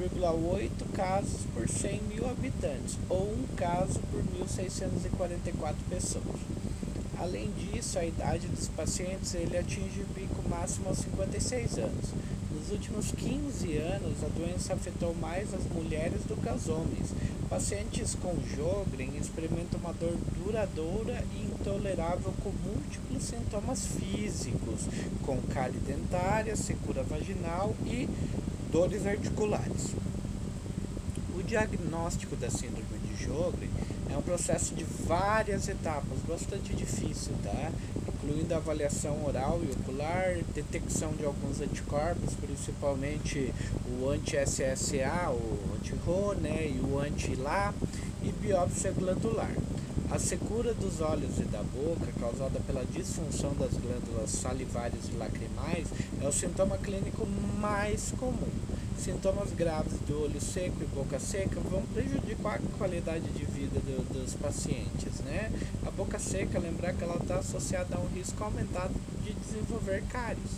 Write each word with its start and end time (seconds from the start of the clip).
0,8 0.00 0.70
casos 0.94 1.42
por 1.52 1.68
100 1.68 2.00
mil 2.08 2.26
habitantes, 2.26 2.96
ou 3.08 3.22
um 3.22 3.44
caso 3.54 4.00
por 4.10 4.22
1.644 4.46 5.74
pessoas. 5.90 6.40
Além 7.18 7.50
disso, 7.52 7.98
a 7.98 8.04
idade 8.06 8.46
dos 8.46 8.68
pacientes 8.68 9.34
ele 9.34 9.58
atinge 9.58 10.00
o 10.00 10.14
pico 10.14 10.48
máximo 10.48 10.88
aos 10.88 11.00
56 11.00 11.78
anos. 11.78 12.06
Nos 12.50 12.70
últimos 12.70 13.12
15 13.12 13.76
anos, 13.76 14.24
a 14.24 14.28
doença 14.28 14.72
afetou 14.72 15.14
mais 15.14 15.52
as 15.52 15.64
mulheres 15.64 16.22
do 16.22 16.34
que 16.34 16.48
os 16.48 16.68
homens. 16.68 17.12
Pacientes 17.50 18.14
com 18.14 18.34
Jogren 18.56 19.10
experimentam 19.20 19.78
uma 19.80 19.92
dor 19.92 20.16
duradoura 20.42 21.22
e 21.34 21.42
intolerável 21.42 22.32
com 22.42 22.50
múltiplos 22.50 23.24
sintomas 23.24 23.86
físicos, 23.86 24.86
com 25.26 25.36
cárie 25.52 25.78
dentária, 25.80 26.56
secura 26.56 27.02
vaginal 27.02 27.74
e 27.84 28.08
dores 28.70 29.04
articulares. 29.04 29.94
O 31.36 31.42
diagnóstico 31.42 32.36
da 32.36 32.48
síndrome 32.48 32.98
de 33.04 33.24
Jogren 33.24 33.68
é 34.08 34.16
um 34.16 34.22
processo 34.22 34.74
de 34.74 34.84
várias 34.84 35.68
etapas, 35.68 36.18
bastante 36.28 36.74
difícil, 36.74 37.32
tá? 37.42 37.72
Incluindo 38.08 38.54
a 38.54 38.58
avaliação 38.58 39.24
oral 39.24 39.60
e 39.64 39.72
ocular, 39.72 40.36
detecção 40.54 41.12
de 41.12 41.24
alguns 41.24 41.60
anticorpos, 41.60 42.34
principalmente 42.34 43.52
o 44.00 44.08
anti-SSA, 44.08 45.30
o 45.30 45.76
anti-RO, 45.76 46.34
né, 46.34 46.68
e 46.68 46.80
o 46.80 46.98
anti-LA, 46.98 47.74
e 48.22 48.32
biópsia 48.32 48.92
glandular. 48.92 49.54
A 50.10 50.18
secura 50.18 50.74
dos 50.74 51.00
olhos 51.00 51.38
e 51.38 51.44
da 51.44 51.62
boca, 51.62 52.12
causada 52.18 52.58
pela 52.66 52.84
disfunção 52.84 53.54
das 53.54 53.70
glândulas 53.72 54.30
salivares 54.30 55.08
e 55.08 55.16
lacrimais, 55.16 55.86
é 56.20 56.26
o 56.26 56.32
sintoma 56.32 56.76
clínico 56.78 57.26
mais 57.60 58.12
comum. 58.18 58.50
Sintomas 58.98 59.50
graves 59.52 59.94
do 60.08 60.24
olho 60.24 60.40
seco 60.40 60.82
e 60.82 60.86
boca 60.86 61.18
seca 61.18 61.60
vão 61.60 61.82
prejudicar 61.94 62.56
a 62.56 62.76
qualidade 62.76 63.28
de 63.28 63.44
vida 63.44 63.80
do, 63.80 64.02
dos 64.12 64.34
pacientes, 64.34 65.20
né? 65.20 65.50
A 65.86 65.90
boca 65.90 66.18
seca, 66.18 66.58
lembrar 66.58 66.92
que 66.92 67.04
ela 67.04 67.16
está 67.16 67.36
associada 67.36 67.96
a 67.96 68.00
um 68.00 68.08
risco 68.08 68.42
aumentado 68.42 68.92
de 69.24 69.32
desenvolver 69.32 70.02
cáries. 70.10 70.50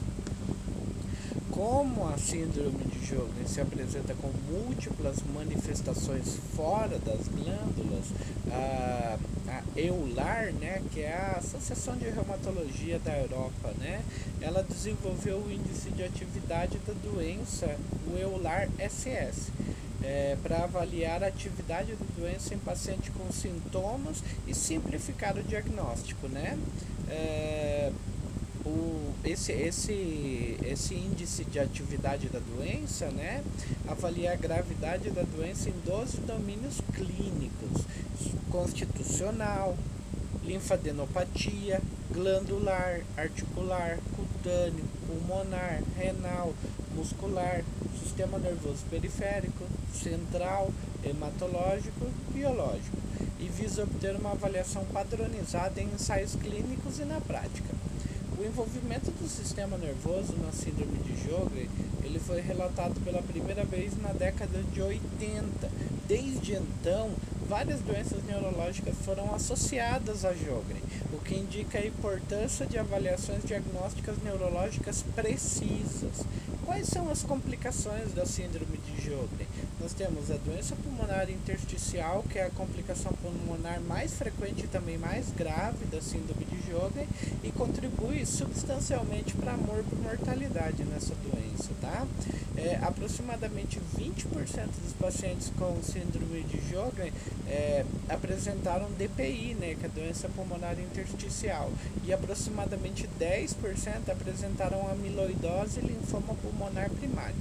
Como 1.63 2.09
a 2.09 2.19
síndrome 2.19 2.85
de 2.87 3.07
Sjögren 3.07 3.47
se 3.47 3.61
apresenta 3.61 4.15
com 4.15 4.33
múltiplas 4.51 5.19
manifestações 5.33 6.37
fora 6.57 6.99
das 6.99 7.29
glândulas, 7.29 8.07
a, 8.51 9.17
a 9.47 9.63
EULAR, 9.79 10.53
né, 10.55 10.83
que 10.91 11.03
é 11.03 11.15
a 11.15 11.39
Associação 11.39 11.97
de 11.97 12.07
Reumatologia 12.07 12.99
da 12.99 13.17
Europa, 13.17 13.73
né, 13.79 14.03
ela 14.41 14.65
desenvolveu 14.65 15.39
o 15.39 15.53
índice 15.53 15.91
de 15.91 16.03
atividade 16.03 16.79
da 16.79 16.95
doença, 16.95 17.77
o 18.13 18.19
EULAR 18.19 18.69
SS. 18.81 19.53
É, 20.05 20.37
para 20.43 20.65
avaliar 20.65 21.23
a 21.23 21.29
atividade 21.29 21.95
da 21.95 22.05
doença 22.19 22.53
em 22.53 22.59
paciente 22.59 23.09
com 23.13 23.31
sintomas 23.31 24.21
e 24.49 24.53
simplificar 24.53 25.39
o 25.39 25.45
diagnóstico, 25.45 26.27
né? 26.27 26.59
É, 27.09 27.92
esse, 29.25 29.53
esse, 29.53 30.59
esse 30.65 30.95
índice 30.95 31.45
de 31.45 31.61
atividade 31.61 32.29
da 32.29 32.41
doença, 32.41 33.07
né, 33.11 33.43
avalia 33.87 34.33
a 34.33 34.37
gravidade 34.37 35.11
da 35.11 35.23
doença 35.23 35.69
em 35.69 35.75
12 35.85 36.19
domínios 36.19 36.81
clínicos: 36.93 37.83
constitucional, 38.51 39.77
linfadenopatia, 40.45 41.81
glandular, 42.11 43.01
articular, 43.17 43.99
cutâneo, 44.17 44.85
pulmonar, 45.07 45.81
renal, 45.97 46.53
muscular, 46.97 47.63
sistema 48.03 48.39
nervoso 48.39 48.85
periférico, 48.91 49.65
central, 49.95 50.71
hematológico, 51.05 52.07
biológico, 52.35 52.97
e 53.39 53.49
visa 53.49 53.85
obter 53.85 54.17
uma 54.17 54.33
avaliação 54.33 54.85
padronizada 54.87 55.81
em 55.81 55.87
ensaios 55.95 56.35
clínicos 56.35 56.99
e 56.99 57.05
na 57.05 57.21
prática. 57.21 57.73
O 58.39 58.45
envolvimento 58.45 59.11
do 59.11 59.29
sistema 59.29 59.77
nervoso 59.77 60.35
na 60.45 60.53
síndrome 60.53 60.99
de 60.99 61.13
Sjögren 61.17 61.69
ele 62.03 62.19
foi 62.19 62.41
relatado 62.41 63.01
pela 63.05 63.23
primeira 63.23 63.65
vez 63.65 63.97
na 64.01 64.13
década 64.13 64.63
de 64.63 64.83
80. 64.83 65.71
Desde 66.07 66.55
então, 66.55 67.11
várias 67.53 67.81
doenças 67.81 68.25
neurológicas 68.25 68.95
foram 69.05 69.35
associadas 69.35 70.25
a 70.25 70.33
Sjögren, 70.33 70.81
o 71.13 71.19
que 71.19 71.35
indica 71.35 71.77
a 71.77 71.87
importância 71.87 72.65
de 72.65 72.79
avaliações 72.79 73.45
diagnósticas 73.45 74.17
neurológicas 74.25 75.05
precisas. 75.15 76.25
Quais 76.65 76.87
são 76.87 77.11
as 77.11 77.23
complicações 77.23 78.15
da 78.15 78.25
síndrome 78.25 78.79
de 78.79 79.03
Sjögren? 79.03 79.47
Nós 79.79 79.93
temos 79.93 80.31
a 80.31 80.39
doença 80.39 80.75
pulmonar 80.77 81.29
intersticial, 81.29 82.23
que 82.23 82.39
é 82.39 82.45
a 82.45 82.51
complicação 82.51 83.13
pulmonar 83.21 83.83
mais 83.83 84.15
frequente 84.15 84.65
e 84.65 84.69
também 84.69 84.97
mais 84.97 85.31
grave 85.37 85.85
da 85.87 86.01
síndrome 86.01 86.47
de 86.47 86.57
Sjögren 86.63 87.07
e 87.45 87.53
contribui 87.53 88.25
substancialmente 88.25 89.35
para 89.35 89.53
a 89.53 89.57
mortalidade 89.57 90.85
nessa 90.85 91.15
doença, 91.17 91.69
tá? 91.83 92.07
É, 92.57 92.77
aproximadamente 92.83 93.81
20% 93.99 94.69
dos 94.83 94.93
pacientes 94.99 95.51
com 95.59 95.83
síndrome 95.83 96.43
de 96.45 96.59
Sjögren 96.69 97.13
é, 97.49 97.85
apresentaram 98.09 98.87
DPI, 98.93 99.57
né, 99.59 99.77
que 99.79 99.87
é 99.87 99.89
doença 99.89 100.29
pulmonar 100.29 100.79
intersticial, 100.79 101.71
e 102.05 102.13
aproximadamente 102.13 103.09
10% 103.19 104.09
apresentaram 104.11 104.89
amiloidose 104.91 105.81
e 105.81 105.87
linfoma 105.87 106.35
pulmonar 106.35 106.91
primário. 106.91 107.37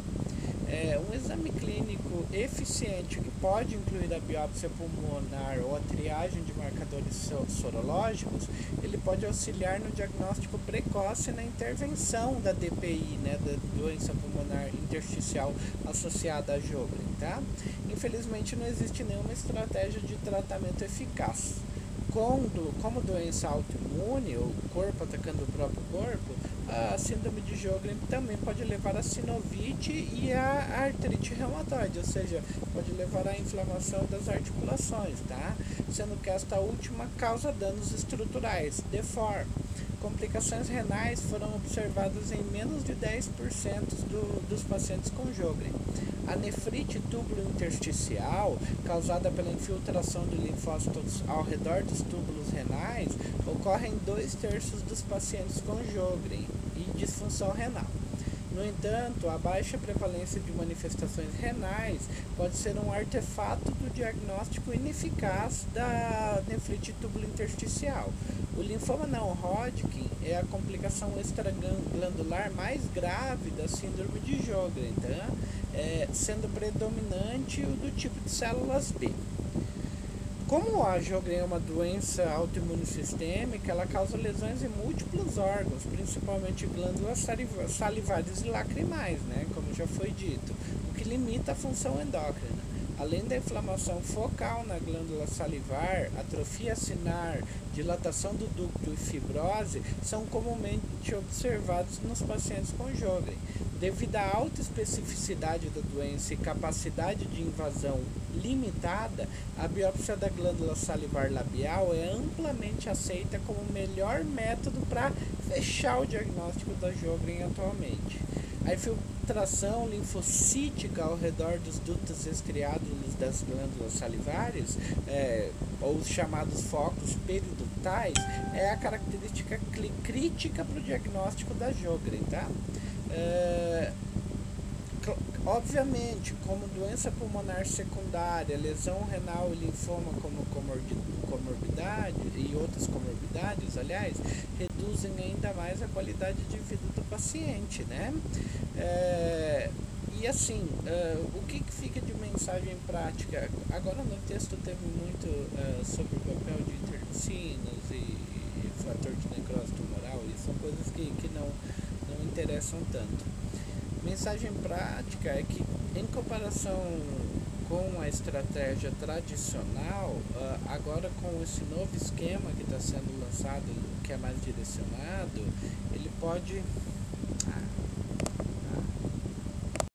É, 0.72 0.98
um 0.98 1.14
exame 1.14 1.50
clínico 1.50 2.26
eficiente 2.32 3.20
que 3.20 3.30
pode 3.42 3.76
incluir 3.76 4.14
a 4.14 4.20
biópsia 4.20 4.70
pulmonar 4.70 5.60
ou 5.60 5.76
a 5.76 5.82
triagem 5.82 6.42
de 6.44 6.54
marcadores 6.54 7.30
sorológicos, 7.50 8.48
ele 8.82 8.98
pode 8.98 9.26
auxiliar 9.26 9.82
no 9.82 9.92
diagnóstico 9.92 10.58
precoce 10.60 11.30
e 11.30 11.34
na 11.34 11.44
intervenção 11.44 12.40
da 12.40 12.54
DPI, 12.54 13.20
né, 13.22 13.38
da 13.44 13.58
doença 13.78 14.14
pulmonar 14.14 14.70
intersticial 14.70 15.54
associada 15.86 16.54
a 16.54 16.60
Jogren, 16.60 17.04
tá? 17.20 17.44
Infelizmente 17.90 18.56
não 18.56 18.66
existe 18.66 19.04
nenhuma 19.04 19.34
estratégia 19.34 20.00
de 20.00 20.16
tratamento 20.16 20.82
eficaz. 20.86 21.56
Como 22.10 23.02
doença 23.02 23.48
autoimune, 23.48 24.36
o 24.36 24.52
corpo 24.74 25.04
atacando 25.04 25.44
o 25.44 25.52
próprio 25.52 25.82
corpo, 25.92 26.36
a 26.68 26.98
síndrome 26.98 27.42
de 27.42 27.56
Sjögren 27.56 27.96
também 28.10 28.38
pode 28.38 28.64
levar 28.64 28.96
a 28.98 29.04
sinovite 29.04 29.92
e 29.92 30.32
a 30.34 30.84
artrite 30.84 31.34
reumatoide, 31.34 32.00
ou 32.00 32.06
seja, 32.06 32.44
pode 32.74 32.92
levar 32.92 33.28
à 33.28 33.38
inflamação 33.38 34.06
das 34.10 34.28
articulações, 34.28 35.20
tá? 35.28 35.56
Sendo 35.92 36.22
que 36.22 36.30
esta 36.30 36.60
última 36.60 37.08
causa 37.18 37.52
danos 37.52 37.94
estruturais, 37.94 38.82
deform. 38.92 39.48
Complicações 40.02 40.68
renais 40.68 41.22
foram 41.22 41.56
observadas 41.56 42.32
em 42.32 42.42
menos 42.52 42.84
de 42.84 42.96
10% 42.96 43.30
do, 44.10 44.50
dos 44.50 44.64
pacientes 44.64 45.12
com 45.12 45.32
Jogren. 45.32 45.72
A 46.28 46.36
nefrite 46.36 47.00
túbulo 47.12 47.44
intersticial, 47.44 48.58
causada 48.84 49.30
pela 49.30 49.52
infiltração 49.52 50.26
de 50.26 50.38
linfócitos 50.38 51.22
ao 51.28 51.44
redor 51.44 51.84
dos 51.84 52.02
túbulos 52.02 52.50
renais, 52.50 53.12
ocorre 53.46 53.90
em 53.90 53.98
dois 54.04 54.34
terços 54.34 54.82
dos 54.82 55.04
pacientes 55.04 55.62
com 55.62 55.78
Jogren 55.94 56.48
e 56.76 56.98
disfunção 56.98 57.52
renal. 57.52 57.86
No 58.54 58.66
entanto, 58.66 59.30
a 59.30 59.38
baixa 59.38 59.78
prevalência 59.78 60.40
de 60.42 60.52
manifestações 60.52 61.34
renais 61.40 62.02
pode 62.36 62.56
ser 62.56 62.78
um 62.78 62.92
artefato 62.92 63.72
do 63.72 63.94
diagnóstico 63.94 64.74
ineficaz 64.74 65.66
da 65.74 66.42
nefrite 66.48 66.94
túbulo 67.02 67.26
intersticial. 67.26 68.10
O 68.58 68.62
linfoma 68.62 69.08
não 69.08 69.32
Hodgkin 69.32 70.10
é 70.24 70.38
a 70.38 70.44
complicação 70.44 71.14
extraglandular 71.20 72.52
mais 72.54 72.82
grave 72.94 73.52
da 73.52 73.68
síndrome 73.68 74.20
de 74.20 74.44
Sjögren, 74.44 74.94
tá? 75.02 75.30
é, 75.74 76.08
sendo 76.14 76.54
predominante 76.54 77.62
o 77.62 77.76
do 77.78 77.96
tipo 77.96 78.20
de 78.22 78.30
células 78.30 78.92
B. 78.92 79.10
Como 80.52 80.84
a 80.86 81.00
Sjogren 81.00 81.38
é 81.38 81.44
uma 81.46 81.62
doença 81.62 82.30
autoimune 82.30 82.86
sistêmica, 82.86 83.72
ela 83.72 83.88
causa 83.88 84.18
lesões 84.18 84.62
em 84.62 84.68
múltiplos 84.68 85.38
órgãos, 85.38 85.84
principalmente 85.90 86.68
glândulas 86.68 87.26
salivares 87.70 88.42
e 88.42 88.50
lacrimais, 88.50 89.22
né, 89.22 89.48
como 89.56 89.74
já 89.74 89.88
foi 89.88 90.10
dito, 90.10 90.54
o 90.90 90.94
que 90.94 91.06
limita 91.06 91.54
a 91.54 91.56
função 91.56 92.02
endócrina. 92.02 92.62
Além 93.00 93.24
da 93.24 93.38
inflamação 93.38 94.02
focal 94.02 94.66
na 94.66 94.78
glândula 94.78 95.26
salivar, 95.26 96.12
atrofia 96.20 96.76
sinar, 96.76 97.42
dilatação 97.74 98.36
do 98.36 98.54
ducto 98.54 98.92
e 98.92 98.98
fibrose 98.98 99.82
são 100.04 100.26
comumente 100.26 101.16
observados 101.16 101.98
nos 102.04 102.22
pacientes 102.22 102.74
com 102.78 102.94
Sjogren. 102.94 103.38
Devido 103.82 104.16
à 104.16 104.36
alta 104.36 104.62
especificidade 104.62 105.68
da 105.72 105.82
doença 105.82 106.36
e 106.36 106.38
capacidade 106.38 107.26
de 107.26 107.42
invasão 107.42 108.00
limitada, 108.36 109.28
a 109.58 109.68
biópsia 109.68 110.16
da 110.16 110.30
glândula 110.30 110.76
salivar 110.76 111.34
labial 111.34 111.92
é 111.92 112.12
amplamente 112.12 112.88
aceita 112.88 113.40
como 113.40 113.60
o 113.60 113.74
melhor 113.74 114.24
método 114.24 114.86
para 114.88 115.12
fechar 115.48 116.00
o 116.00 116.06
diagnóstico 116.06 116.76
da 116.76 116.94
Sjogren 116.94 117.42
atualmente. 117.42 118.20
A 118.64 118.76
infiltração 118.76 119.90
linfocítica 119.90 121.04
ao 121.04 121.18
redor 121.18 121.58
dos 121.58 121.80
dutos 121.80 122.28
estriádulos 122.28 123.16
das 123.20 123.42
glândulas 123.42 123.94
salivares, 123.94 124.78
é, 125.08 125.50
ou 125.82 125.96
os 125.96 126.08
chamados 126.08 126.62
focos 126.66 127.16
periductais, 127.26 128.14
é 128.54 128.70
a 128.70 128.78
característica 128.78 129.60
crítica 130.04 130.64
para 130.64 130.80
o 130.80 130.84
diagnóstico 130.84 131.56
da 131.56 131.74
Sjogren, 131.74 132.22
tá? 132.30 132.48
É, 133.14 133.92
obviamente, 135.46 136.34
como 136.46 136.68
doença 136.68 137.12
pulmonar 137.12 137.66
secundária, 137.66 138.58
lesão 138.58 139.04
renal 139.04 139.52
e 139.54 139.66
linfoma 139.66 140.12
como 140.22 140.46
comorbidade 141.30 142.16
e 142.36 142.56
outras 142.56 142.88
comorbidades, 142.88 143.78
aliás, 143.78 144.16
reduzem 144.58 145.12
ainda 145.18 145.54
mais 145.54 145.82
a 145.82 145.88
qualidade 145.88 146.38
de 146.44 146.58
vida 146.58 146.82
do 146.96 147.10
paciente, 147.10 147.84
né? 147.86 148.14
É, 148.78 149.70
e 150.20 150.28
assim, 150.28 150.62
uh, 150.62 151.38
o 151.38 151.42
que, 151.48 151.60
que, 151.60 151.74
fica 151.74 152.00
de 152.00 152.14
mensagem 152.14 152.78
prática? 152.86 153.50
Agora 153.72 154.04
no 154.04 154.18
texto 154.28 154.56
teve 154.64 154.86
muito 154.86 155.26
uh, 155.26 155.84
sobre 155.84 156.16
o 156.16 156.20
papel 156.20 156.64
de 156.64 156.74
interleucinas 156.74 157.90
e, 157.90 157.96
e 157.96 158.72
fator 158.86 159.12
de 159.14 159.28
necrose 159.30 159.72
tumoral, 159.74 160.22
e 160.30 160.40
são 160.40 160.54
coisas 160.56 160.86
que, 160.94 161.12
que 161.20 161.28
não 161.34 161.42
não 161.42 161.91
interessam 162.24 162.80
tanto. 162.92 163.26
Mensagem 164.04 164.52
prática 164.54 165.30
é 165.30 165.44
que, 165.44 165.64
em 165.96 166.06
comparação 166.08 166.80
com 167.70 168.02
a 168.02 168.08
estratégia 168.10 168.92
tradicional, 169.00 170.18
ah, 170.36 170.58
agora 170.70 171.10
com 171.22 171.42
esse 171.42 171.64
novo 171.66 171.96
esquema 171.96 172.52
que 172.58 172.64
está 172.64 172.80
sendo 172.80 173.18
lançado, 173.24 173.64
que 174.04 174.12
é 174.12 174.18
mais 174.18 174.36
direcionado, 174.44 175.42
ele 175.94 176.10
pode. 176.20 176.62
Ah, 177.48 177.64